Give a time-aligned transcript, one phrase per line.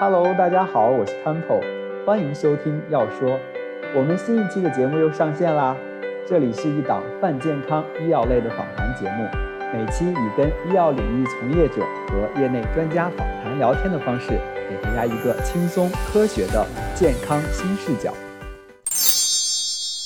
[0.00, 1.60] Hello，大家好，我是 Temple，
[2.06, 3.38] 欢迎收听要说。
[3.94, 5.76] 我们新一期的节目又上线啦！
[6.26, 9.28] 这里是一档泛健康医药类的访谈节目，
[9.74, 14.30] 每期以跟医药领域从业者和业内专家访谈聊天的方式，
[14.70, 18.10] 给大家一个轻松科学的健康新视角。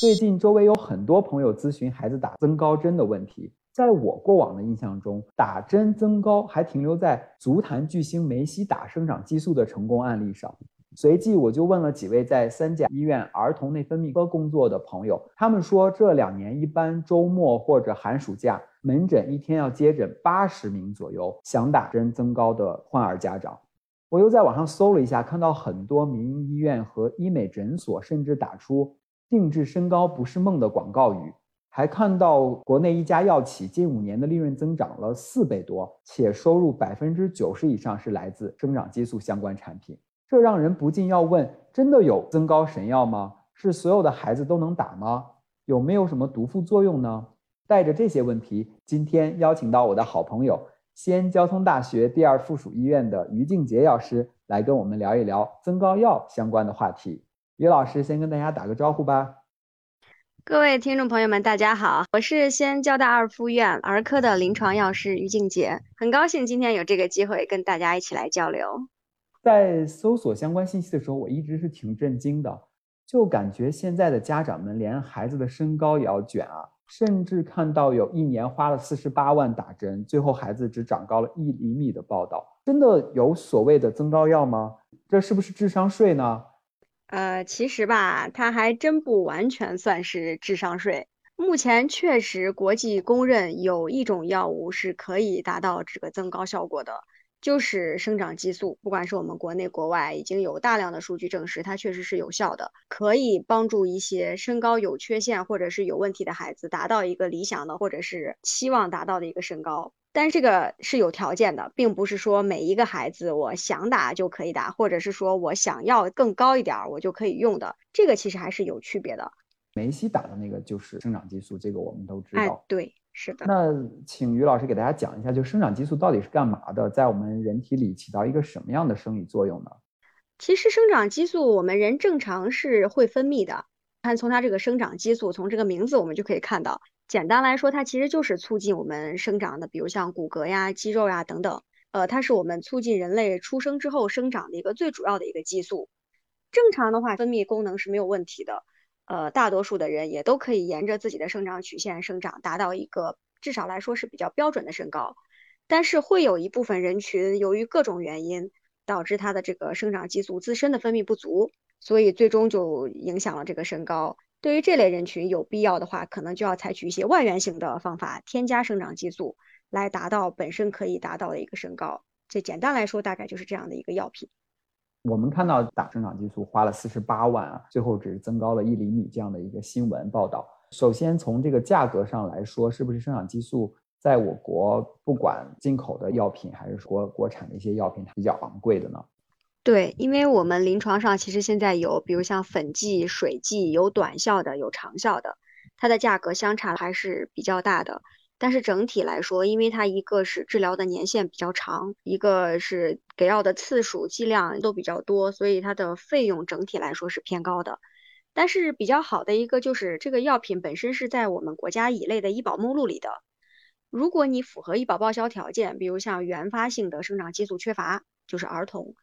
[0.00, 3.52] 最近周围有很多朋友咨询孩子打增高针的问题。
[3.74, 10.54] 在我过往的印象中，打针增高还停留在足坛巨星梅西打生长激素的成功案例上。
[10.94, 23.58] 随即，我就问了几位在三甲医院儿童内分泌科工作的朋友，他们说这两年一般周末或者寒暑假，门诊一天要接诊八十名左右想打针增高的患儿家长。
[24.08, 28.96] 我又在网上搜了一下，看到很多民营医院和医美诊所甚至打出
[29.28, 31.32] “定制身高不是梦”的广告语。
[31.76, 43.34] 还看到国内一家药企近五年的利润增长了四倍多，且收入百分之九十以上是来自生长激素相关产品，这让人不禁要问：真的有增高神药吗？
[43.54, 45.26] 是所有的孩子都能打吗？
[45.64, 47.26] 有没有什么毒副作用呢？
[47.66, 57.24] 带着这些问题，今天邀请到我的好朋友，西安交通大学第二附属医院的于静杰药师来跟我们聊一聊增高药相关的话题。
[57.56, 59.38] 于老师先跟大家打个招呼吧。
[60.46, 68.62] 各位听众朋友们，大家好，我是西安交大二附院儿科的临床药师于静杰，很高兴今天有这个机会跟大家一起来交流。
[69.42, 72.60] 在搜索相关信息的时候，我一直是挺震惊的，
[73.06, 84.74] 就感觉现在的家长们连孩子的身高也要卷啊，甚至看到有一年花了四十八万打针，最后孩子只长高了一厘米的报道，真的有所谓的增高药吗？
[85.08, 86.42] 这是不是智商税呢？
[87.06, 91.06] 呃，其实吧，它还真不完全算是智商税。
[91.36, 97.00] 目前确实国际公认有一种药物是可以达到这个增高效果的，
[97.40, 98.78] 就是生长激素。
[98.82, 109.92] 不管是我们国内国外，已经有大量的数据证实它确实是有效的，可以帮助一些身高有缺陷或者是有问题的孩子达到一个理想的或者是期望达到的一个身高。
[110.14, 117.74] 但是这个是有条件的，并不是说每一个孩子我想打就可以打，或者是说我想要更高一点我就可以用的。
[117.92, 119.32] 这个其实还是有区别的。
[119.74, 122.42] 梅西打的那个就是生长激素，这个我们都知道。
[122.42, 123.44] 哎，对，是的。
[123.46, 123.74] 那
[124.06, 129.70] 请于老师给大家讲一下，就生长激素到底是干嘛的，在我们人体里起到一个什么样的生理作用呢？
[130.38, 133.64] 其实生长激素我们人正常是会分泌的，
[134.02, 136.80] 看从它这个生长激素，从这个名字我们就可以看到。
[137.06, 141.62] 简单来说，它其实就是促进我们生长的，比如像骨骼呀、肌肉呀等等。
[141.92, 145.88] 呃，它是我们促进人类出生之后生长的一个最主要的一个激素。
[146.50, 148.64] 正常的话，分泌功能是没有问题的。
[149.04, 155.14] 呃，大多数的人也都可以沿着自己的生长曲线生长，达到一个至少来说是比较标准的身高。
[155.66, 158.50] 但是会有一部分人群由于各种原因，
[158.86, 161.50] 导致他的这个生长激素自身的分泌不足，
[161.80, 164.16] 所以最终就影响了这个身高。
[164.44, 169.36] 对于这类人群，有必要的话，可能就要采取一些外源性的方法，添加生长激素，
[169.70, 172.02] 来达到本身可以达到的一个身高。
[172.28, 174.28] 这简单来说，大概就是这样的一个药品。
[175.04, 180.46] 我们看到打生长激素花了四十八万啊，最后只增高了一厘米这样的一个新闻报道。
[180.72, 189.02] 首先从这个价格上来说，是不是生长激素在我国不管进口的药品还是国国产的一些药品它比较昂贵的呢？
[189.64, 195.38] 对，因为我们临床上其实现在有，比如像粉剂、水剂，有短效的，有长效的，
[195.78, 198.02] 它的价格相差还是比较大的。
[198.36, 207.80] 但是整体来说，因为它一个是治疗的年限比较长，一个是给药的次数、剂量都比较多，所以它的费用整体来说是偏高的。
[208.34, 213.08] 但是比较好的一个就是这个药品本身是在我们国家乙类的医保目录里的。
[213.88, 218.94] 如果你符合医保报销条件，比如像原发性的生长激素缺乏，就是儿童。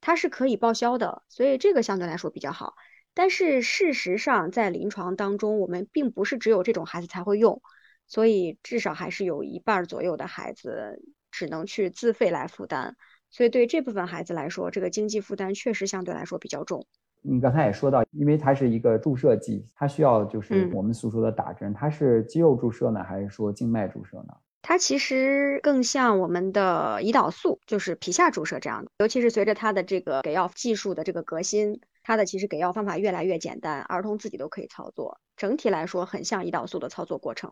[0.00, 2.74] 它是可以报销的，所以这个相对来说比较好。
[3.14, 7.60] 但是事实上，在临床当中，我们并不是只有这种孩子才会用，
[8.06, 12.96] 所以至少还是有一半左右的孩子只能去自费来负担。
[13.30, 16.86] 所以对这部分孩子来说，这个经济负担确实相对来说比较重。
[17.20, 24.34] 你刚才也说到，因为它是一个注射剂，它需要就是我们所说的打针，它是肌肉注射呢，还是说静脉注射呢？
[24.68, 28.90] 它其实更像我们的胰岛素，就是皮下注射这样的。
[28.98, 35.20] 尤其是随着它的这个给药技术的这个革新，它的其实给药方法越来越简单，儿童自己都可以操作。
[35.38, 37.50] 整体来说，很像胰岛素的操作过程。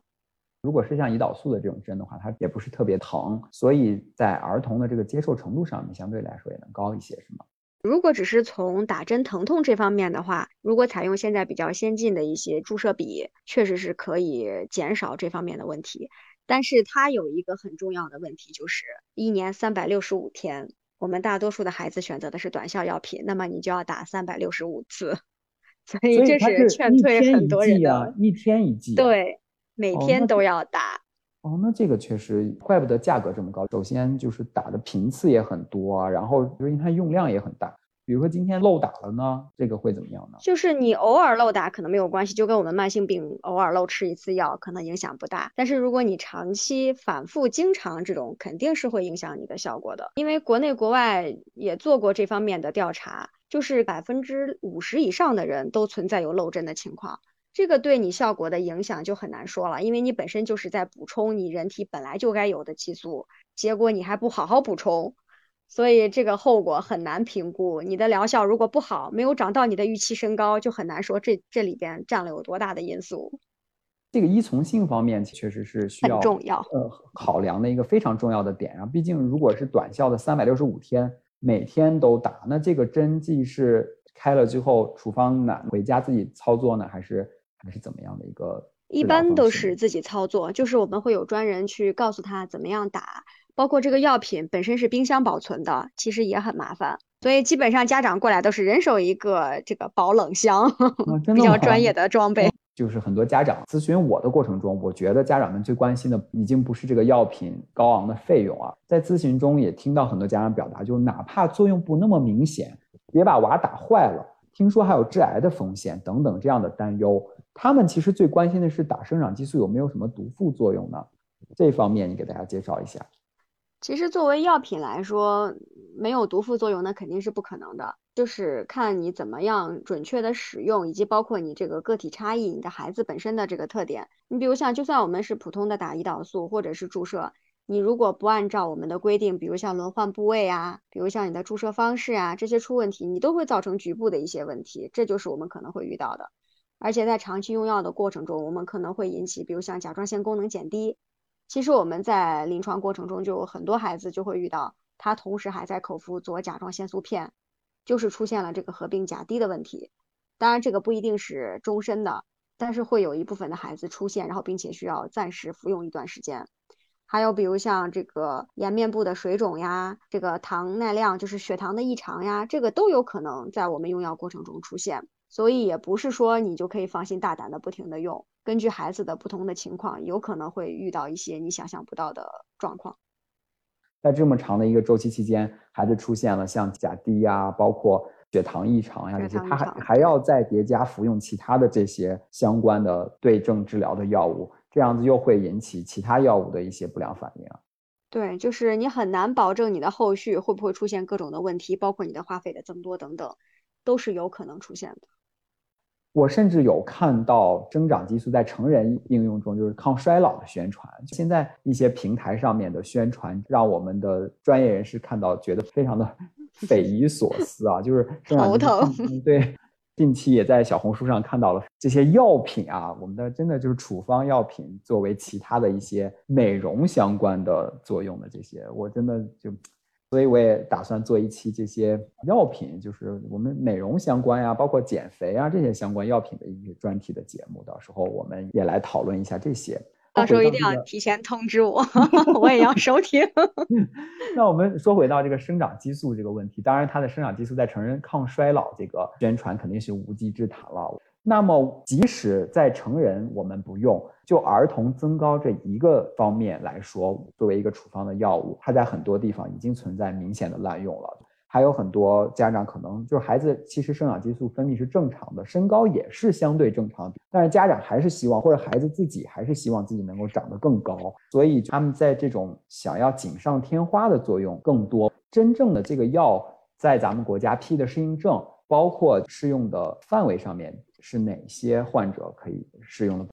[0.61, 7.47] 如果是像胰岛素的这种针的话，它也不是特别疼，所以在儿童的这个接受程度上面，相对来说也能高一些，是吗？
[7.83, 16.11] 如果只是从打针疼痛这方面的话，如果采用现在比较先进的一些注射笔，确实是可以减少这方面的问题。
[16.47, 18.85] 但是它有一个很重要的问题，就是
[19.15, 25.17] 一年三百六十五天，我我们大多数的孩子选择的是短效药品，那么你就要打三百六十五次，
[25.87, 28.13] 所以这是劝退很多人的。
[28.19, 29.39] 一天一剂，对，
[29.77, 31.01] 每天都要打。
[31.43, 33.65] 哦，那这个确实，怪不得价格这么高。
[33.71, 37.73] 首先就是打的频次也很多啊，然后因为它用量也很大。
[38.07, 40.39] 比如说今天漏打了呢，这个会怎么样呢？
[40.41, 45.51] 就是你偶尔漏打可能没有关系，就跟我们慢性病偶尔漏吃一次药可能影响不大。
[45.57, 50.13] 但是如果你长期反复经常这种，肯定是会影响你的效果的。
[50.15, 57.19] 因为国内国外也做过这方面的调查，就是百分之五十以上的人都存在有漏针的情况，
[57.53, 63.27] 这个对你效果的影响就很难说了，因为你本身就是在补充你人体本来就该有的激素，
[63.57, 65.17] 结果你还不好好补充。
[65.69, 73.39] 所以这个后果很难评估，你的疗效如果不好，没有长到你的预期身高，就很难说这这里边占了有多大的因素。
[74.13, 78.87] 这个依从性方面确实是需要重要呃考量的一个非常重要的点啊。
[78.87, 87.29] 毕竟如果是短效的三百六十五天，每天都打，那这个针剂是开了之后处方呢，回家自己操作呢，还是
[87.59, 88.71] 还是怎么样的一个？
[88.89, 93.25] 一般都是自己操作，就是我们会有专人去告诉他怎么样打。
[93.57, 100.71] 包括这个药品本身是冰箱保存的，其实也很麻烦，所以基本上家长过来都是人手一个这个保冷箱，
[101.35, 102.51] 比较专业的装备。
[102.75, 112.79] 就是很多家长咨询我的过程中，我觉得家长们最关心的已经不是这个药品高昂的费用啊，在咨询中也听到很多家长表达，就是哪怕作用不那么明显，
[113.11, 114.23] 别把娃打坏了，
[114.53, 121.03] 听说还有致癌的风险等等这样的担忧，他们其实最关心的是打生长激素有没有什么毒副作用呢？
[121.57, 123.01] 这方面你给大家介绍一下。
[123.81, 125.55] 其实作为药品来说，
[125.97, 134.09] 没有毒副作用那肯定是不可能的，就是看你怎么样准确的使用，以及包括你这个个体差异，你的孩子本身的这个特点。
[134.29, 137.33] 你比如像，就算我们是普通的打胰岛素或者是注射，
[137.67, 146.31] 你如果不按照我们的规定，比如像轮换部位啊，比如像你的注射方式啊，这些出问题，你都会造成局部的一些问题，这就是我们可能会遇到的。
[146.79, 150.97] 而且在长期用药的过程中，我们可能会引起，比如像甲状腺功能减低。
[151.49, 157.33] 其实我们在临床过程中就有很多孩子就会遇到，他同时还在口服左甲状腺素片，
[157.85, 159.91] 就是出现了这个合并甲低的问题。
[160.39, 162.25] 当然这个不一定是终身的，
[162.59, 166.49] 但是会有一部分的孩子出现，然后并且需要暂时服用一段时间。
[167.07, 175.07] 还有比如像这个颜面部的水肿呀，这个糖耐量就是血糖的异常呀，这个都有可能在我们用药过程中出现。
[175.29, 182.97] 所以也不是说你就可以放心大胆的不停的用，根据孩子的不同的情况，有可能会遇到一些你想象不到的状况。
[184.01, 197.45] 在这么长的一个周期期间，孩子出现了像甲低呀，包括血糖异常呀这些，他还还要再叠加服用其他的这些相关的对症治疗的药物，这样子又会引起其他药物的一些不良反应。
[198.11, 203.35] 对，就是你很难保证你的后续会不会出现各种的问题，包括你的花费的增多等等，
[203.83, 205.09] 都是有可能出现的。
[206.17, 210.91] 我甚至有看到生长激素在成人应用中，就是抗衰老的宣传。
[211.09, 216.17] 现在一些平台上面的宣传，让我们的专业人士看到，觉得非常的
[216.57, 217.83] 匪夷所思啊！
[217.83, 218.91] 就是头疼。
[219.23, 219.55] 对，
[219.95, 229.53] 近期也在小红书上看到了这些药品啊，我们的真的就是处方药品，作为其他的一些美容相关的作用的这些，我真的就。
[230.09, 237.63] 所以我也打算做一期这些药品，就是我们美容相关呀，包括减肥啊这些相关药品的一些专题的节目。
[237.65, 239.81] 到时候我们也来讨论一下这些。
[240.15, 241.85] 到时候一定要提前通知我，
[242.41, 243.21] 我也要收听。
[244.35, 250.99] 那我们说回到这个生长激素这个问题，当然它的生长激素在成人抗衰老这个宣传肯定是无稽之谈了。
[251.29, 261.19] 那么，即使在成人我们不用，就儿童增高这一个方面来说，作为一个处方的药物，它在很多地方已经存在明显的滥用了。
[261.49, 270.97] 还有很多家长可能就是孩子其实生长激素分泌是正常的，身高也是相对正常，但是家长还是希望，或者孩子自己还是希望自己能够长得更高，
[271.33, 275.13] 所以他们在这种想要锦上添花的作用更多。
[275.33, 276.41] 真正的这个药
[276.77, 280.73] 在咱们国家批的适应症，包括适用的范围上面。
[281.09, 283.29] 是哪些患者可以适用的？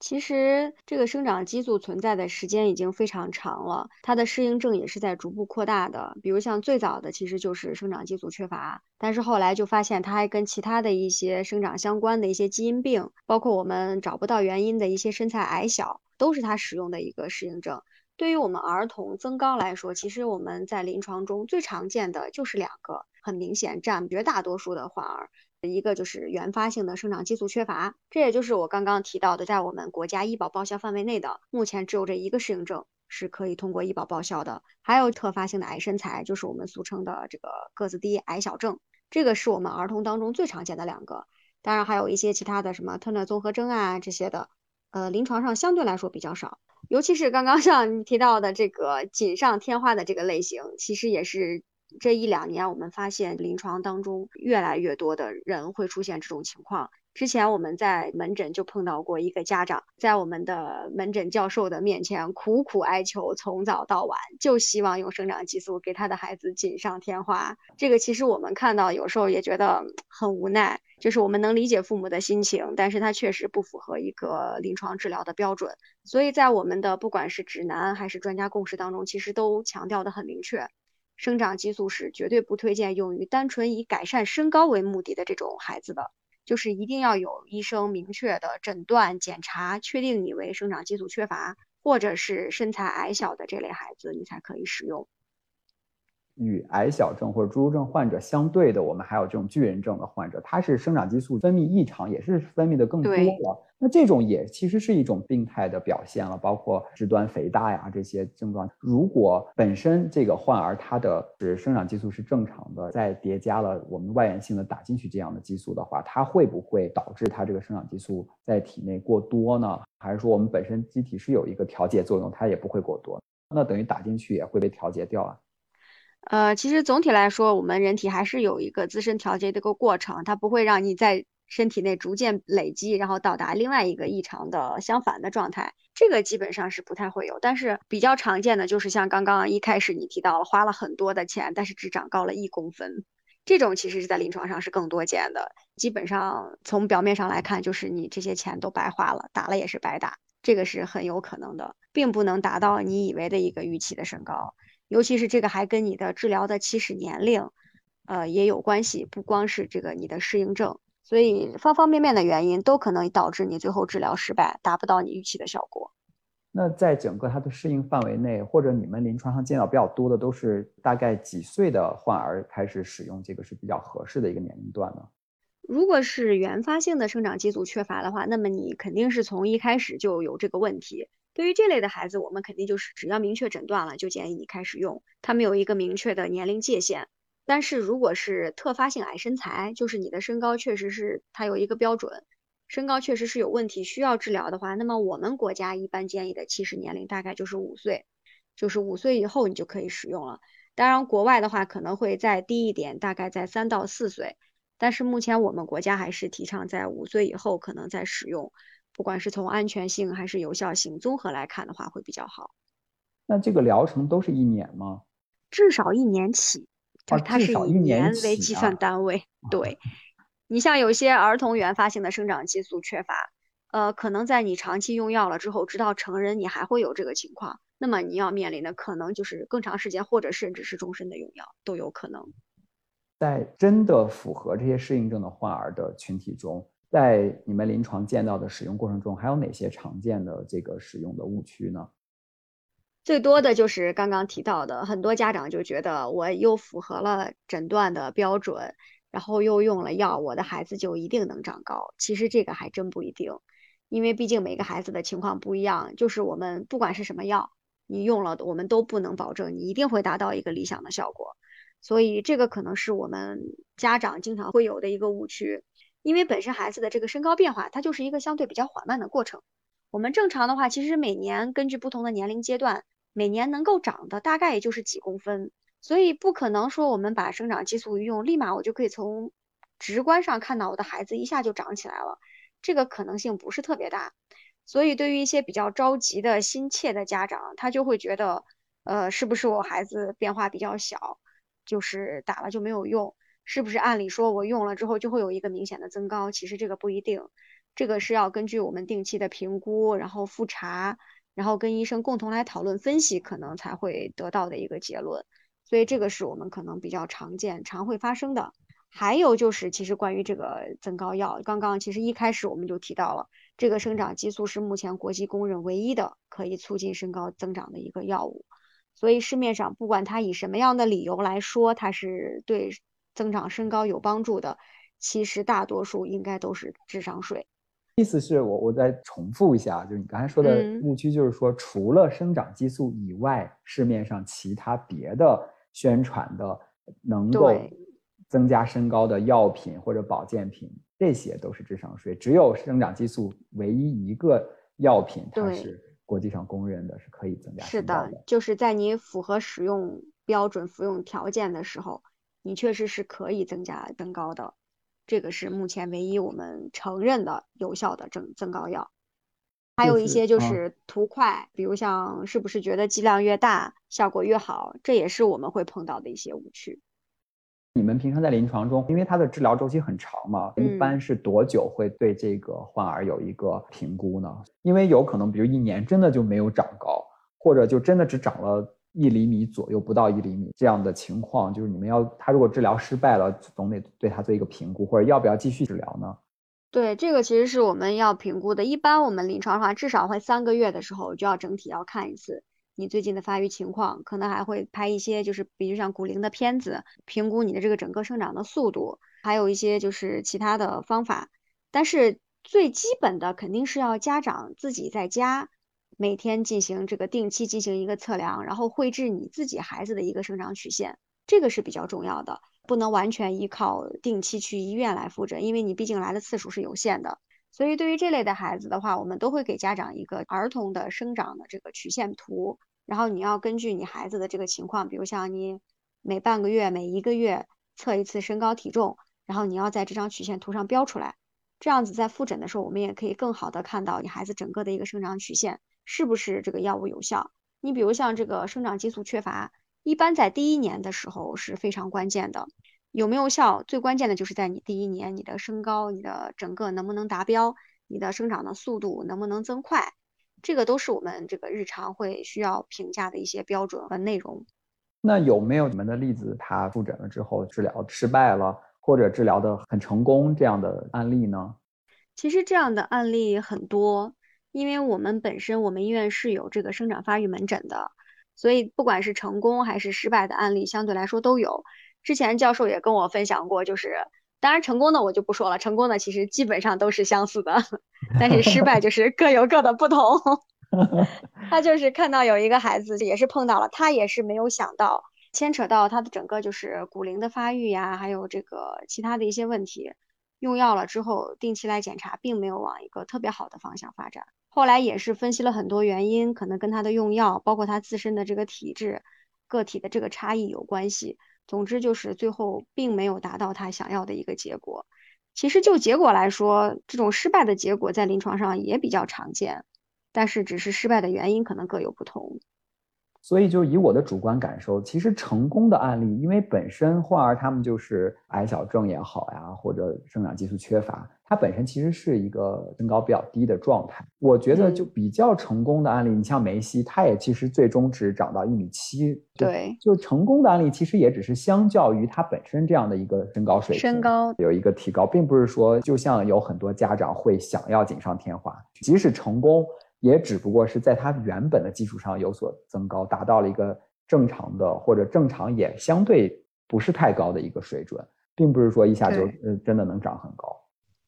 [0.00, 6.16] 其实这个生长激素存在的时间已经非常长了，它的适应症也是在逐步扩大的。
[6.20, 17.80] 比如像最早的其实就是生长激素缺乏，但是后来就发现它还跟其他的一些生长相关的一些基因病，包括我们找不到原因的一些身材矮小，都是它使用的一个适应症。
[18.16, 25.30] 对于我们儿童增高来说，其实我们在临床中最常见的就是两个，很明显占绝大多数的患儿。
[25.68, 34.62] 一个就是原发性的生长激素缺乏，这也就是我刚刚提到的，在我们国家医保报销范围内的，目前只有这一个适应症，是可以通过医保报销的。
[34.80, 38.78] 还有特发性的矮身材，就是我们俗称的这个个子低矮小症，
[39.10, 41.26] 这个是我们儿童当中最常见的两个。
[41.60, 44.48] 当然还有一些其他的什么特纳综合征啊这些的，
[44.92, 46.58] 呃，临床上相对来说比较少。
[46.88, 51.62] 尤其是刚刚像你提到的这个锦上添花的这个类型，其实也是
[51.98, 56.90] 这一两年我们发现临床当中越来越多的人会出现这种情况。
[57.12, 67.56] 之前我们在门诊就碰到过一个家长，在我们的门诊教授的面前苦苦哀求，从早到晚就希望用生长激素给他的孩子锦上添花。
[67.76, 75.76] 这个其实我们看到有时候也觉得很无奈，就是我们能理解父母的心情，但是他确实不符合一个临床治疗的标准。
[76.04, 80.68] 所以在我们的不管是指南还是专家共识当中，其实都强调的很明确，
[81.20, 86.10] 生长激素是绝对不推荐用于单纯以改善身高为目的的这种孩子的。
[86.46, 95.06] 就是一定要有医生明确的诊断检查，确定你为生长激素缺乏，或者是身材矮小的这类孩子，你才可以使用。
[96.40, 103.66] 与矮小症或者侏儒症患者相对的，我们还有这种巨人症的患者，他是生长激素分泌异常，也是分泌的更多了。
[103.82, 108.68] 那这种也其实是一种病态的表现了，包括肢端肥大呀这些症状。
[108.78, 119.80] 如果本身这个患儿他的是生长激素是正常的，再叠加了我们外源性的打进去这样的激素的话，它会不会导致他这个生长激素在体内过多呢？
[119.98, 123.18] 还是说我们本身机体是有一个调节作用，它也不会过多？
[123.54, 125.38] 那等于打进去也会被调节掉啊？
[126.22, 135.72] 呃，其实总体来说，我们人体还是有一个自身调节的一个过程，它不会让你在身体内逐渐累积，然后到达另外一个异常的相反的状态。
[135.94, 143.04] 这个基本上是不太会有，但是比较常见的就是像刚刚一开始你提到了，花了很多的钱，但是只长高了一公分，
[143.44, 145.50] 这种其实是在临床上是更多见的。
[145.76, 154.54] 基本上从表面上来看，就是你这些钱都白花了，打了也是白打，这个是很有可能的，并不能达到你以为的一个预期的身高。
[154.90, 157.48] 尤其是这个还跟你的治疗的起始年龄，
[158.06, 165.92] 呃也有关系，不光是这个你的适应症，所以方方面面的原因都可能导致你最后治疗失败，达不到你预期的效果。
[166.50, 175.06] 那在整个它的适应范围内，或者你们临床上见到比较多的都是大概几岁的患儿开始使用这个是比较合适的一个年龄段呢？
[175.62, 181.08] 如果是原发性的生长激素缺乏的话，那么你肯定是从一开始就有这个问题。
[181.40, 185.02] 对于这类的孩子，我们肯定就是只要明确诊断了，就建议你开始用。
[185.22, 187.08] 他们有一个明确的年龄界限。
[187.46, 192.26] 但是如果是特发性矮身材，就是你的身高确实是它有一个标准，
[192.68, 198.04] 身高确实是有问题需要治疗的话，那么我们国家一般建议的起始年龄大概就是五岁，
[198.54, 200.40] 就是五岁以后你就可以使用了。
[200.74, 204.36] 当然，国外的话可能会再低一点，大概在三到四岁。
[204.76, 208.52] 但是目前我们国家还是提倡在五岁以后可能再使用。
[208.92, 212.50] 不管是从安全性还是有效性综合来看的话，会比较好。
[213.26, 215.02] 那这个疗程都是一年吗？
[215.50, 216.66] 至少一年起，
[217.06, 219.24] 就是它是以年为计算单位。
[219.50, 219.78] 对，
[220.48, 223.14] 你像有些儿童原发性的生长激素缺乏，
[223.70, 232.32] 呃，可能在你长期用药了之后，直到成人你还会有这个情况，那么你要面临的可能就是更长时间，或者甚至是终身的用药都有可能。
[233.18, 236.68] 在真的符合这些适应症的患儿的群体中。
[236.90, 241.88] 在你们临床见到的使用过程中，还有哪些常见的这个使用的误区呢？
[243.04, 248.74] 最多的就是刚刚提到的，很多家长就觉得我又符合了诊断的标准，
[249.10, 251.94] 然后又用了药，我的孩子就一定能长高。
[251.96, 253.32] 其实这个还真不一定，
[253.88, 255.94] 因为毕竟每个孩子的情况不一样。
[255.96, 257.52] 就是我们不管是什么药，
[257.86, 261.36] 你用了，我们都不能保证你一定会达到一个理想的效果。
[261.80, 263.40] 所以这个可能是我们
[263.76, 265.64] 家长经常会有的一个误区。
[266.02, 269.42] 因为本身孩子的这个身高变化，它就是一个相对比较缓慢的过程。
[269.90, 279.32] 我们正常的话，其实每年根据不同的年龄阶段，每年能够长的大概也就是几公分，所以不可能说我们把生长激素一用，立马我就可以从
[279.78, 282.18] 直观上看到我的孩子一下就长起来了，
[282.62, 284.12] 这个可能性不是特别大。
[284.66, 288.44] 所以对于一些比较着急的心切的家长，他就会觉得，
[288.84, 291.18] 呃，是不是我孩子变化比较小，
[291.66, 293.16] 就是打了就没有用。
[293.52, 296.30] 是不是按理说我用了之后就会有一个明显的增高？
[296.30, 297.20] 其实这个不一定，
[297.74, 300.98] 这个是要根据我们定期的评估，然后复查，
[301.34, 305.24] 然后跟医生共同来讨论分析，可能才会得到的一个结论。
[305.64, 308.52] 所以这个是我们可能比较常见、常会发生的。
[308.88, 313.26] 还有就是，其实关于这个增高药，刚刚其实一开始我们就提到了，
[313.56, 318.44] 这个生长激素是目前国际公认唯一的可以促进身高增长的一个药物。
[318.94, 322.70] 所以市面上不管它以什么样的理由来说，它是对。
[323.20, 324.56] 增长身高有帮助的，
[324.98, 327.46] 其实大多数应该都是智商税。
[327.96, 335.38] 意思是我我再重复一下，就是你刚才说的嗯误区，就是说除了生长激素以外，市面上其他别的
[335.74, 336.58] 宣传的
[337.02, 337.54] 能够
[338.26, 342.14] 增加身高的药品或者保健品，这些都是智商税。
[342.14, 352.02] 只有生长激素唯一一个药品，它是国际上公认的，是可以增加是身高的，就是在你符合使用标准、服用条件的时候，
[352.42, 354.54] 你确实是可以增加增高的。
[355.06, 358.90] 这个是目前唯一我们承认的有效的增增高药。
[359.76, 366.80] 还有一些就是图快，比如像是不是觉得剂量越大效果越好，这也是我们会碰到的一些误区。
[367.72, 374.44] 你们平常在临床中，因为它的治疗周期很长嘛，一嗯般是多久会对这个患儿有一个评估呢？
[374.62, 377.02] 因为有可能，比如一年真的就没有长高，
[377.38, 386.16] 或者就真的只长了一厘米左右，不到一厘米这样的情况，就是你们要他如果治疗失败了，总得对他做一个评估，或者要不要继续治疗呢？
[386.72, 388.64] 对，这个其实是我们要评估的。
[388.64, 392.44] 一般我们临床上至少会三个月的时候就要整体要看一次
[392.76, 401.28] 你最近的发育情况，可能还会拍一些就是比如像骨龄的片子，评估你的这个整个生长的速度，还有一些就是其他的方法。
[401.72, 405.48] 但是最基本的肯定是要家长自己在家
[406.00, 412.40] 每天进行这个定期进行一个测量，然后绘制你自己孩子的一个生长曲线，这个是比较重要的。
[412.66, 417.18] 不能完全依靠定期去医院来复诊，因为你毕竟来的次数是有限的。
[417.52, 425.58] 所以对于这类的孩子的话，我们都会给家长一个儿童的生长的这个曲线图，然后你要根据你孩子的这个情况，比如像你
[426.00, 431.16] 每半个月、每一个月测一次身高体重，然后你要在这张曲线图上标出来，
[431.58, 435.60] 这样子在复诊的时候，我们也可以更好的看到你孩子整个的一个生长曲线
[435.92, 437.32] 是不是这个药物有效。
[437.60, 439.50] 你比如像这个生长激素缺乏。
[439.82, 442.46] 一般在第一年的时候是非常关键的，
[442.90, 443.62] 有没有效？
[443.62, 447.54] 最关键的就是在你第一年，你的身高、你的整个能不能达标，
[447.86, 449.94] 你的生长的速度能不能增快，
[450.42, 454.44] 这个都是我们这个日常会需要评价的一些标准和内容。
[455.00, 461.54] 那有没有你们的例子，他复诊了之后治疗失败了，或者治疗的很成功这样的案例呢？
[462.16, 464.12] 其实这样的案例很多，
[464.52, 467.90] 因为我们本身我们医院是有这个生长发育门诊的。
[468.36, 471.62] 所以，不管是成功还是失败的案例，相对来说都有。
[472.02, 473.94] 之前教授也跟我分享过，就是
[474.40, 477.62] 当然成功的我就不说了，成功的其实基本上都是相似的，
[478.18, 480.18] 但是失败就 是各有各的不同。
[481.50, 489.92] 他就是看到有一个孩子也是碰到了，他也是没有想到牵扯到他的整个就是骨龄的发育呀，还有这个其他的一些问题，
[490.38, 494.24] 用药了之后定期来检查，并没有往一个特别好的方向发展。
[494.52, 499.00] 后来也是分析了很多原因，可能跟他的用药，包括他自身的这个体质、
[499.46, 501.16] 个体的这个差异有关系。
[501.46, 504.86] 总之就是最后并没有达到他想要的一个结果。
[505.34, 509.64] 其实就结果来说，这种失败的结果在临床上也比较常见，
[510.12, 512.40] 但是只是失败的原因可能各有不同。
[513.22, 524.04] 所以，就以我的主观感受，其实成功的案例，因为本身患儿他们就是矮小症也好呀，或者生长激素缺乏，它本身其实是一个身高比较低的状态。
[524.18, 529.22] 我觉得就比较成功的案例，你像梅西，他也其实最终只长到一米七。
[529.36, 539.64] 对，就成功的案例，其实也只是相较于他本身这样的一个身高水平，身高有一个提高，并不是说就像有很多家长会想要锦上添花，即使成功。
[540.00, 550.56] 也只不过是在它原本的基础上有所增高，达到了一个正常的或者正常也相对不是太高的一个水准，并不是说一下就呃真的能长很高。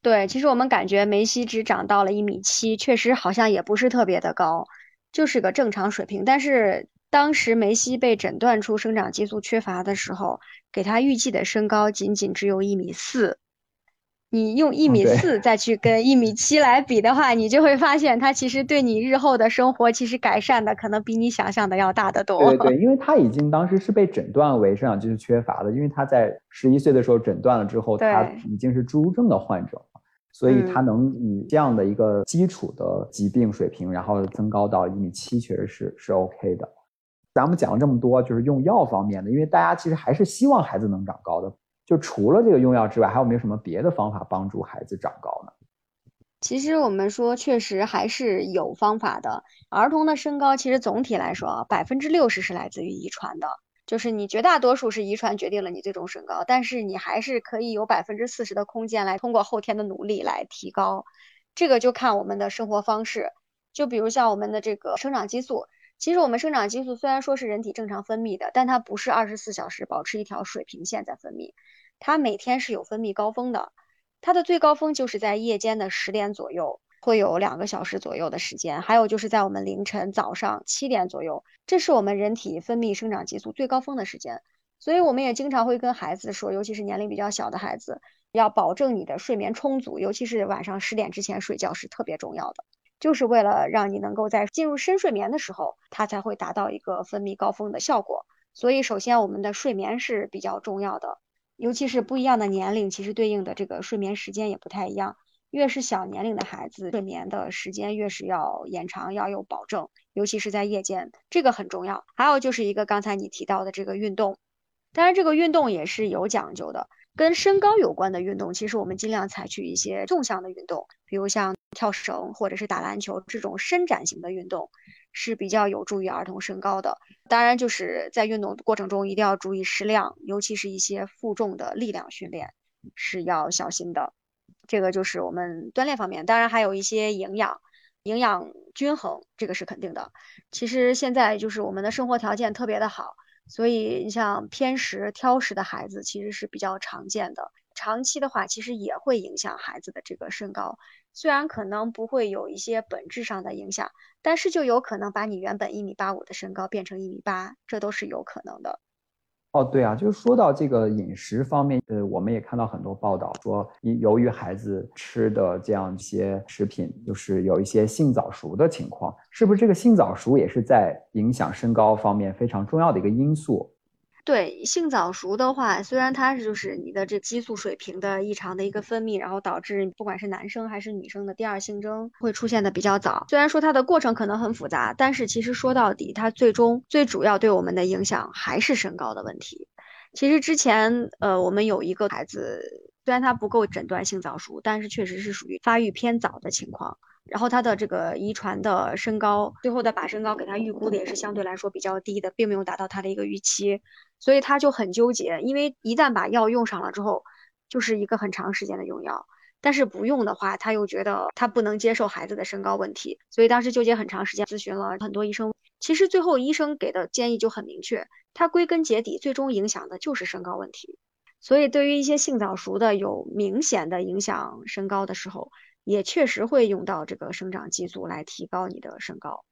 [0.01, 4.65] 对，其实我们感觉梅西只长到了一米七，确实好像也不是特别的高，
[5.11, 6.25] 就是个正常水平。
[6.25, 10.39] 但是当时梅西被诊断出生长激素缺乏的时候，
[10.73, 13.37] 给他预计的身高仅仅只有一米四。
[14.33, 22.39] 你用一米四再去跟一米七来比的话，你就会发现它其实对你日后的生活其实改善的可能比你想象的要大得多。
[22.39, 36.67] 对对， 因为他已经当时是被诊断为生长激素缺乏的，因为他在十一岁的时候诊断了之后，他已经是侏儒症的患者了，所以他能以这样的一个基础的疾病水平，然后增高到一米七，确实是是 OK 的。
[37.35, 41.53] 咱们讲了这么多，就是用药方面的，因为大家其实还是希望孩子能长高的。
[41.85, 45.51] 就除了这个用药之外，还有没有什么别的方法帮助孩子长高呢？
[46.41, 49.43] 其实我们说，确实还是有方法的。
[49.69, 53.47] 儿童的身高其实总体来说啊，百分之六十是来自于遗传的，
[53.85, 61.05] 就是你绝大多数是遗传决定了你最终身高，但是你还是可以有百分之四十的空间来通过后天的努力来提高。
[61.55, 63.31] 这个就看我们的生活方式。
[63.71, 65.65] 就比如像我们的这个生长激素，
[65.97, 71.53] 其实我们生长激素虽然说是人体正常分泌的，但它不是二十四小时保持一条水平线在分泌。
[71.99, 73.71] 它每天是有分泌高峰的，
[74.19, 84.41] 它的最高峰就是在夜间的十点左右，会有两个小时左右的时间，还有就是在我们凌晨早上七点左右，这是我们人体分泌生长激素最高峰的时间。
[84.79, 88.01] 所以我们也经常会跟孩子说，尤其是年龄比较小的孩子，
[88.33, 92.65] 要保证你的睡眠充足，尤其是晚上十点之前睡觉是特别重要的，
[92.99, 98.25] 就是为了让你能够在进入深睡眠的时候，它才会达到一个分泌高峰的效果。
[98.53, 101.19] 所以，首先我们的睡眠是比较重要的。
[101.55, 105.17] 尤其是不一样的年龄，其实对应的这个睡眠时间也不太一样。
[105.49, 112.03] 越是小年龄的孩子，睡眠的时间越是要延长，要有保证，尤其是在夜间，这个很重要。
[112.15, 114.37] 还有就是一个刚才你提到的这个运动，
[114.93, 116.87] 当然这个运动也是有讲究的。
[117.15, 124.69] 跟身高有关的运动，其实我们尽量采取一些纵向的运动，比如像跳绳或者是打篮球这种伸展型的运动。
[125.15, 126.97] 是比较有助于儿童身高的，
[127.29, 132.51] 当然就是在运动过程中一定要注意适量，尤其是一些负重的力量训练
[132.95, 134.11] 是要小心的。
[134.65, 137.61] 这个就是我们锻炼方面，当然还有一些营养，
[138.01, 140.11] 营养均衡，这个是肯定的。
[140.49, 143.13] 其实现在就是我们的生活条件特别的好，
[143.47, 147.51] 所以你像偏食、挑食的孩子其实是比较常见的。
[147.73, 150.77] 长期的话，其实也会影响孩子的这个身高。
[151.11, 158.79] 虽然可能不会有一些本质上的影响，但是就有可能把你原本一米八五的身高变成一米八，这都是有可能的。
[159.51, 173.71] 哦，对啊，就是说到这个饮食方面，呃，我们也看到很多报道说，由于孩子吃的这样一些食品，就是有一些性早熟的情况，是不是这个性早熟也是在影响身高方面非常重要的一个因素？
[174.25, 183.25] 对性早熟的话，虽然它是就是你的这激素水平的异常的一个分泌，然后导致不管是男生还是女生的第二性征会出现的比较早。
[183.29, 189.67] 虽然说它的过程可能很复杂，但是其实说到底，它最终最主要对我们的影响还是身高的问题。
[190.13, 192.61] 其实之前呃，我们有一个孩子，
[193.03, 196.97] 虽然他不够诊断性早熟，但是确实是属于发育偏早的情况。
[197.25, 203.81] 然后他的这个遗传的身高，最后的把身高给他预估的也是相对来说比较低的，并没有达到他的一个预期，
[204.19, 205.39] 所以他就很纠结。
[205.41, 207.23] 因为一旦把药用上了之后，
[207.69, 209.25] 就是一个很长时间的用药，
[209.61, 215.53] 但是不用的话，他又觉得他不能接受孩子的身高问题，所以当时纠结很长时间，咨询了很多医生。
[215.79, 220.97] 其实最后医生给的建议就很明确，他归根结底最终影响的就是身高问题。
[221.41, 225.51] 所以对于一些性早熟的有明显的影响身高的时候，
[225.83, 229.43] 也确实会用到这个生长激素来提高你的身高。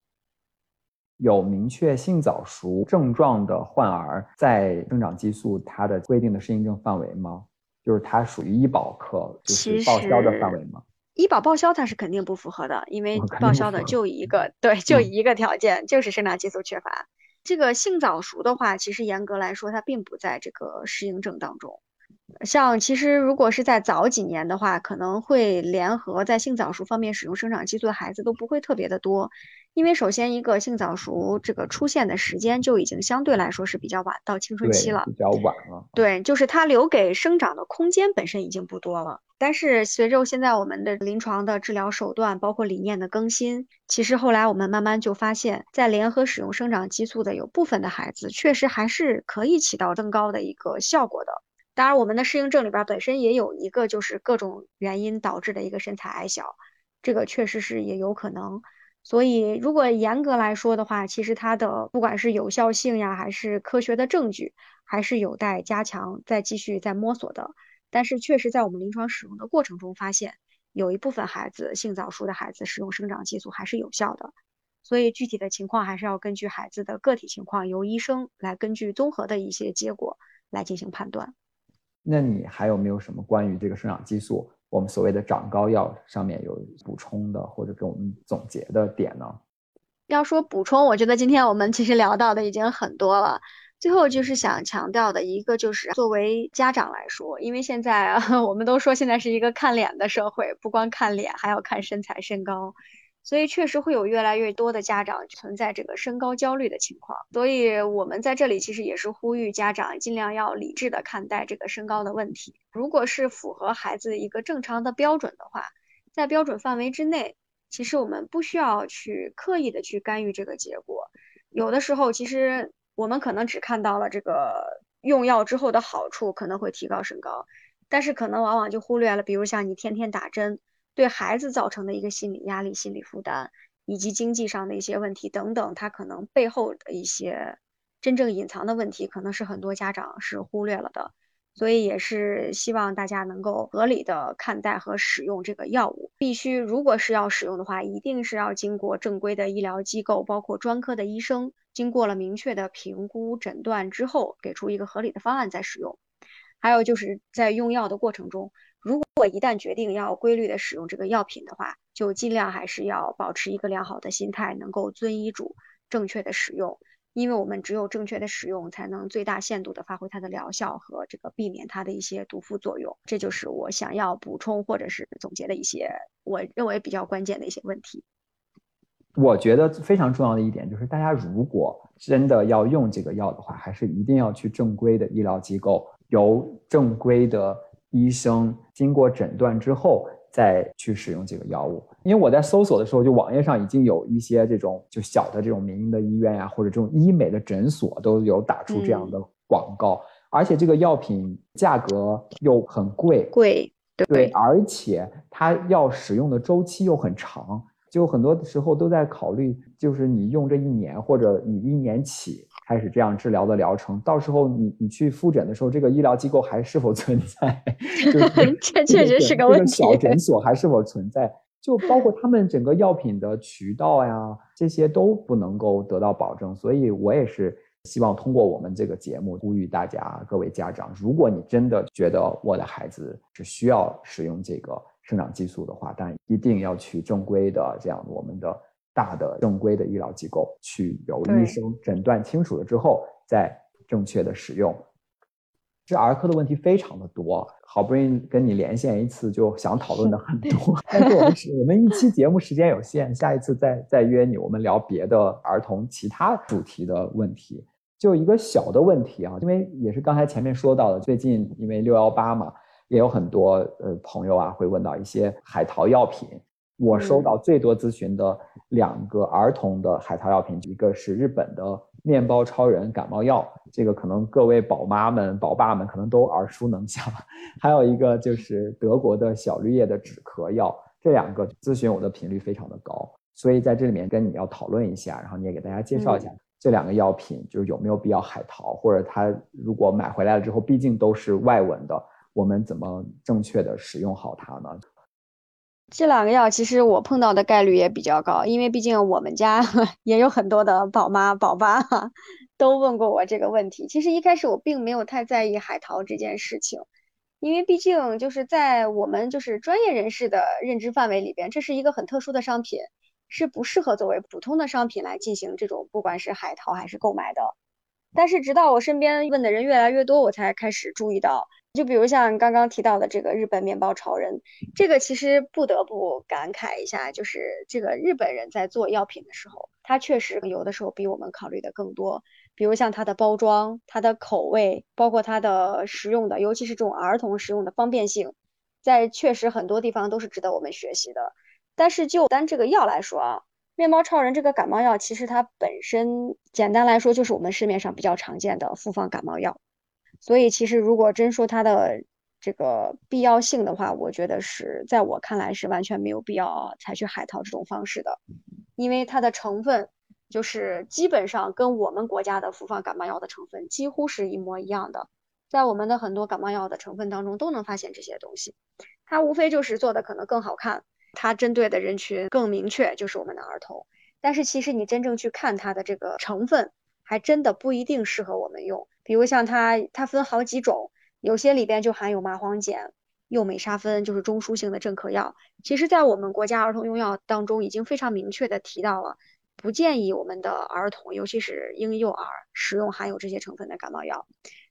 [1.17, 7.45] 有明确性早熟症状的患儿，在生长激素它的规定的适应症范围吗？
[7.83, 10.81] 就是它属于医保可就是报销的范围吗？
[11.13, 17.07] 医保报销它是肯定不符合的，因为报销的就一个对，就一个条件，就是生长激素缺乏。
[17.43, 21.81] 这个性早熟的话，其实严格来说，它并不在这个适应症当中。
[22.43, 29.29] 像其实如果是在早几年的话，可能会联合在性早熟方面使用生长激素的孩子都不会特别的多，
[29.73, 35.85] 因为首先一个性早熟这个出现的时间就已经相对来说是比较晚，到青春期了，比较晚了。
[35.93, 39.19] 对，就是它留给生长的空间本身已经不多了。
[39.37, 51.31] 但是随着现在我们的临床的治疗手段，包括理念的更新，其实后来我们慢慢就发现，在联合使用生长激素的有部分的孩子，确实还是可以起到增高的一个效果的。
[51.73, 56.55] 当然，我们的适应症里边本身也有一个，就是各种原因导致的一个身材矮小，
[57.01, 58.61] 这个确实是也有可能。
[59.03, 64.53] 所以，如果严格来说的话，其实它的不管是有效性呀，还是科学的证据，
[64.83, 67.51] 还是有待加强、再继续再摸索的。
[67.89, 70.35] 但是，确实在我们临床使用的过程中发现，
[70.73, 74.33] 有一部分孩子性早熟的孩子使用生长激素还是有效的。
[74.83, 80.17] 所以，具体的情况还是要根据孩子的个体情况，由医生来根据综合的一些结果
[80.49, 81.33] 来进行判断。
[82.03, 89.25] 那你还有没有什么关于这个生长激素，我们所谓的长高药上面有补充的，或者给我们总结的点呢？
[90.07, 93.39] 要说补充，我觉得今天我们其实聊到的已经很多了。
[93.79, 102.75] 最后就是想强调的一个，就是作为家长来说，因为现在 我们都说现在是一个看脸的社会，不光看脸，还要看身材、身高。
[103.23, 112.55] 所以确实会有越来越多的家长存在这个身高焦虑的情况，所以我们在这里其实也是呼吁家长尽量要理智的看待这个身高的问题。
[112.71, 115.65] 如果是符合孩子一个正常的标准的话，
[116.11, 117.35] 在标准范围之内，
[117.69, 121.11] 其实我们不需要去刻意的去干预这个结果。
[121.49, 127.45] 有的时候，其实我们可能只看到了这个用药之后的好处可能会提高身高，
[127.87, 130.59] 但是可能往往就忽略了，比如像你天天打针。
[130.95, 133.49] 对孩子造成的一个心理压力、心理负担，
[133.85, 137.57] 以及经济上的一些问题等等，他可能背后的一些
[138.01, 141.13] 真正隐藏的问题，可能是很多家长是忽略了的。
[141.53, 146.09] 所以也是希望大家能够合理的看待和使用这个药物。
[146.17, 155.99] 必须如果是要使用的话，一定是要经过正规的医疗机构，包括专科的医生，经过了明确的评估诊断之后，给出一个合理的方案再使用。
[156.61, 158.53] 还有就是在用药的过程中，
[159.21, 165.55] 如果一旦决定要规律的使用这个药品的话，就尽量还是要保持一个良好的心态，能够遵医嘱，
[165.91, 166.79] 正确的使用。
[167.13, 172.97] 因为我们只有正确的使用，才能最大限度的发挥它的疗效和这个避免它的一些毒副作用。
[173.05, 175.87] 这就是我想要补充或者是总结的一些
[176.23, 178.03] 我认为比较关键的一些问题。
[179.13, 187.55] 我觉得非常重要的一点就是，大家如果真的要用这个药的话，还是一定要去正规的医疗机构，由正规的
[187.91, 190.07] 医生经过诊断之后。
[190.33, 203.69] 再去使用这个药物，因为我在搜索的时候，就网页上已经有一些这种就小的这种民营的医院呀，或者这种医美的诊所都有打出这样的广告，而且这个药品价格又很贵，贵
[204.07, 207.61] 对，而且它要使用的周期又很长。
[207.89, 217.61] 就很多时候都在考虑，就是你用这一年，或者你一年起开始这样治疗的疗程，到时候你你去复诊的时候，这个医疗机构还是否存在？
[218.61, 219.83] 这确实是个问题。
[219.83, 221.29] 小诊 所还是否存在？
[221.59, 226.55] 就包括他们整个药品的渠道呀，这些都不能够得到保证。
[226.55, 234.81] 所以我也是希望通过我们这个节目呼吁大家，各位家长，如果你真的觉得我的孩子是需要使用这个。
[235.03, 238.57] 生长激素的话，但一定要去正规的这样我们的
[238.93, 243.55] 大的正规的医疗机构去，由医生诊断清楚了之后再
[243.87, 244.75] 正确的使用。
[245.85, 250.51] 这儿科的问题非常的多，好不容易跟你连线一次，就想讨论的很多。
[250.87, 257.65] 但是我们是我们一期节目时间有限，下一次再再约你，我们聊别的儿童其他主题的问题。
[257.97, 262.53] 就一个小的问题啊，因为也是刚才前面说到的，最近因为六幺八嘛。
[262.87, 266.27] 也有很多呃朋友啊会问到一些海淘药品，
[266.81, 268.39] 我收到最多咨询的
[268.69, 277.05] 两个儿童的海淘药品，一个是日本的面包超人感冒药，这个可能各位宝妈们、宝爸们可能都耳熟能详，
[277.61, 292.03] 还有一个就是德国的小绿叶的止咳药，这两个咨询我的频率非常的高，所以在这里面跟你要讨论一下，然后你也给大家介绍一下这两个药品，就是有没有必要海淘，或者它如果买回来了之后，毕竟都是外文的。
[292.33, 294.69] 我们怎么正确的使用好它呢？
[295.91, 299.61] 这两个药其实我碰到的概率也比较高，因为毕竟我们家
[300.03, 301.81] 也有很多的宝妈宝爸
[302.57, 303.87] 都问过我这个问题。
[303.87, 306.79] 其实一开始我并没有太在意海淘这件事情，
[307.41, 312.79] 因为毕竟就是在我们就是专业人士的认知范围里边，这是一个很特殊的商品，
[313.27, 317.41] 是不适合作为普通的商品来进行这种不管是海淘还是购买的。
[318.13, 321.49] 但是直到我身边问的人越来越多，我才开始注意到。
[321.73, 324.41] 就比如像刚刚提到的这个日本面包超人，
[324.75, 332.23] 这个其实不得不感慨一下，就是这个日本人在做药品的时候，他确实有的时候比我们考虑的更多。
[332.55, 338.33] 比如像它的包装、它的口味，包括它的食用的，尤其是这种儿童食用的方便性，
[338.81, 341.33] 在确实很多地方都是值得我们学习的。
[341.75, 343.41] 但是就单这个药来说啊，
[343.75, 349.57] 面包超人这个感冒药，其实它本身简单来说就是我们市面上比较常见的复方感冒药。
[350.21, 352.03] 所以，其实如果真说它的
[352.39, 358.19] 这个必要性的话，我觉得是在我看来是完全没有必要采取海淘这种方式的，
[358.75, 359.89] 因为它的成分
[360.29, 365.09] 就是基本上跟我们国家的复方感冒药的成分几乎是一模一样的，
[365.49, 368.55] 在我们的很多感冒药的成分当中都能发现这些东西，
[369.05, 373.87] 它无非就是做的可能更好看，它针对的人群更明确，就是我们的儿童，
[374.21, 376.71] 但是其实你真正去看它的这个成分，
[377.03, 378.87] 还真的不一定适合我们用。
[379.03, 382.93] 比如像它，它分好几种，有些里边就含有麻黄碱、
[383.27, 385.35] 右美沙芬，就是中枢性的镇咳药。
[385.63, 389.17] 其实，在我们国家儿童用药当中，已经非常明确的提到了，
[389.55, 394.27] 不建议我们的儿童，尤其是婴幼儿使用含有这些成分的感冒药。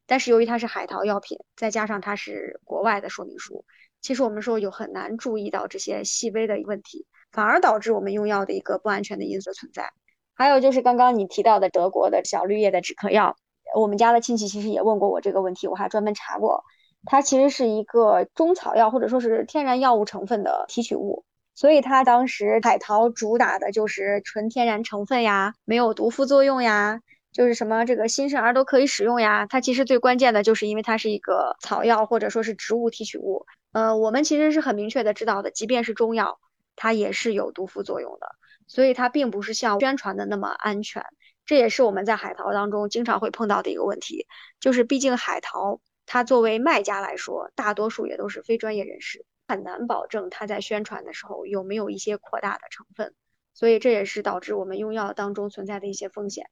[0.07, 3.65] 但是由于它是海淘药品，再加上它是国外的说明书，
[4.01, 9.93] 其实我们说有很难注意到这些细微的问题，反而导致我们用药的一个不安全的因素存在。
[10.35, 13.37] 还有就是刚刚你提到的德国的小绿叶的止咳药。
[13.75, 16.65] 我们家的亲戚其实也问过我这个问题，我还专门查过，
[17.05, 27.01] 它其实是一个中草药或者说是天然药物成分的提取物，所以它当时海淘主打的就是纯天然成分呀，没有毒副作用呀，
[27.33, 29.47] 就是什么这个新生儿都可以使用呀。
[29.47, 36.39] 它其实最关键的就是因为它是一个草药或者说是植物提取物，呃，我们其实是很明确的知道的，即便是中药，
[36.77, 38.27] 它也是有毒副作用的，
[38.67, 41.05] 所以它并不是像宣传的那么安全。
[41.51, 44.29] 这也是我们在海淘当中经常会碰到的一个问题，
[44.61, 53.17] 就是毕竟海淘它作为卖家来说，大多数也都是非专业人士，很难保证他在宣传的时候有没有一些扩大的成分，
[53.53, 56.47] 所以这也是导致我们用药当中存在的一些风险。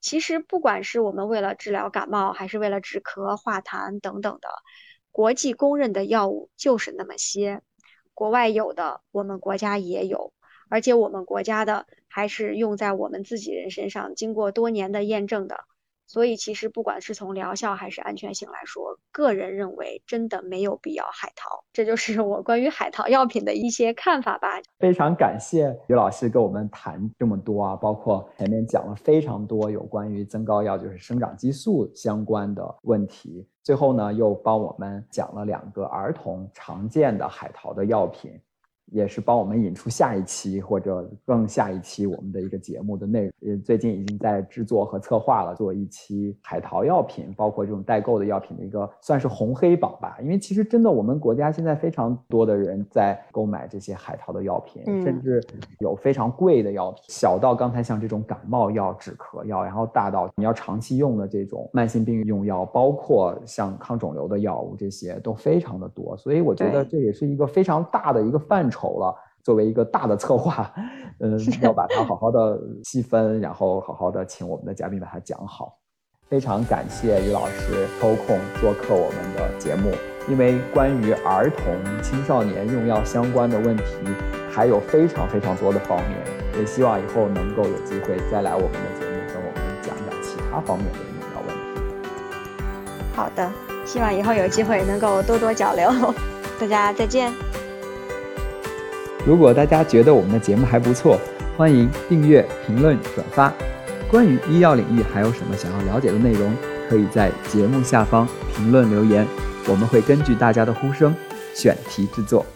[0.00, 4.48] 其实不管是我们为了治疗感冒，还是为了止咳、化痰等等的，
[5.10, 7.62] 国际公认的药物就是那么些，
[8.14, 10.32] 国外有的，我们国家也有，
[10.68, 15.56] 而且我们国家的还是用在我们自己人身上，经过多年的验证的。
[16.08, 21.64] 所以，其实不管是从疗效还是安全性来说，个人认为真的没有必要海淘。
[21.72, 24.60] 这就是我关于海淘药品的一些看法吧。
[24.78, 33.44] 非常感谢于老师跟我们谈这么多啊，包括前面讲了非常多有关于增高药，就是生长激素相关的问题。
[33.64, 38.40] 最后呢，又帮我们讲了两个儿童常见的海淘的药品。
[38.92, 43.32] 也是帮我们引出下一期或者更下一期我们的一个节目的内容。
[43.46, 50.16] 呃，最近已经在制作和策划了，做一期海淘药品，包括这种代购的药品的一个算是红黑榜吧。
[50.22, 55.42] 因为其实真的，我们国家现在非常多的人在购买这些海淘的药品，甚至
[55.80, 66.16] 有非常贵的药品，小到刚才像这种感冒药、止咳药，然后大到你要长期用的这种慢性病用药，包括像抗肿瘤的药物，这些都非常的多。
[66.16, 68.75] 所以我觉得这也是一个非常大的一个范畴。
[68.76, 70.70] 丑了，作为一个大的策划，
[71.20, 75.78] 嗯， 要把它好好的细分，然后好好的请我们的嘉宾把它讲好。
[76.28, 79.92] 非常感谢于老师抽空做客我们的节目，
[80.28, 83.84] 因为关于儿童、青少年用药相关的问题
[84.50, 86.18] 还有非常非常多的方面，
[86.58, 91.64] 也希望以后能够有机会再来我们的节目，跟我们讲讲其他方面的用药问题。
[93.14, 93.48] 好的，
[93.86, 95.88] 希望以后有机会能够多多交流。
[96.58, 97.45] 大家再见。
[99.26, 101.18] 如果大家觉得我们的节目还不错，
[101.56, 103.52] 欢迎订阅、评论、转发。
[104.08, 106.54] 关于医药领域还有什么想要了解的内容，
[106.88, 109.26] 可以在节目下方评论留言，
[109.66, 111.12] 我们会根据大家的呼声
[111.52, 112.46] 选题制作。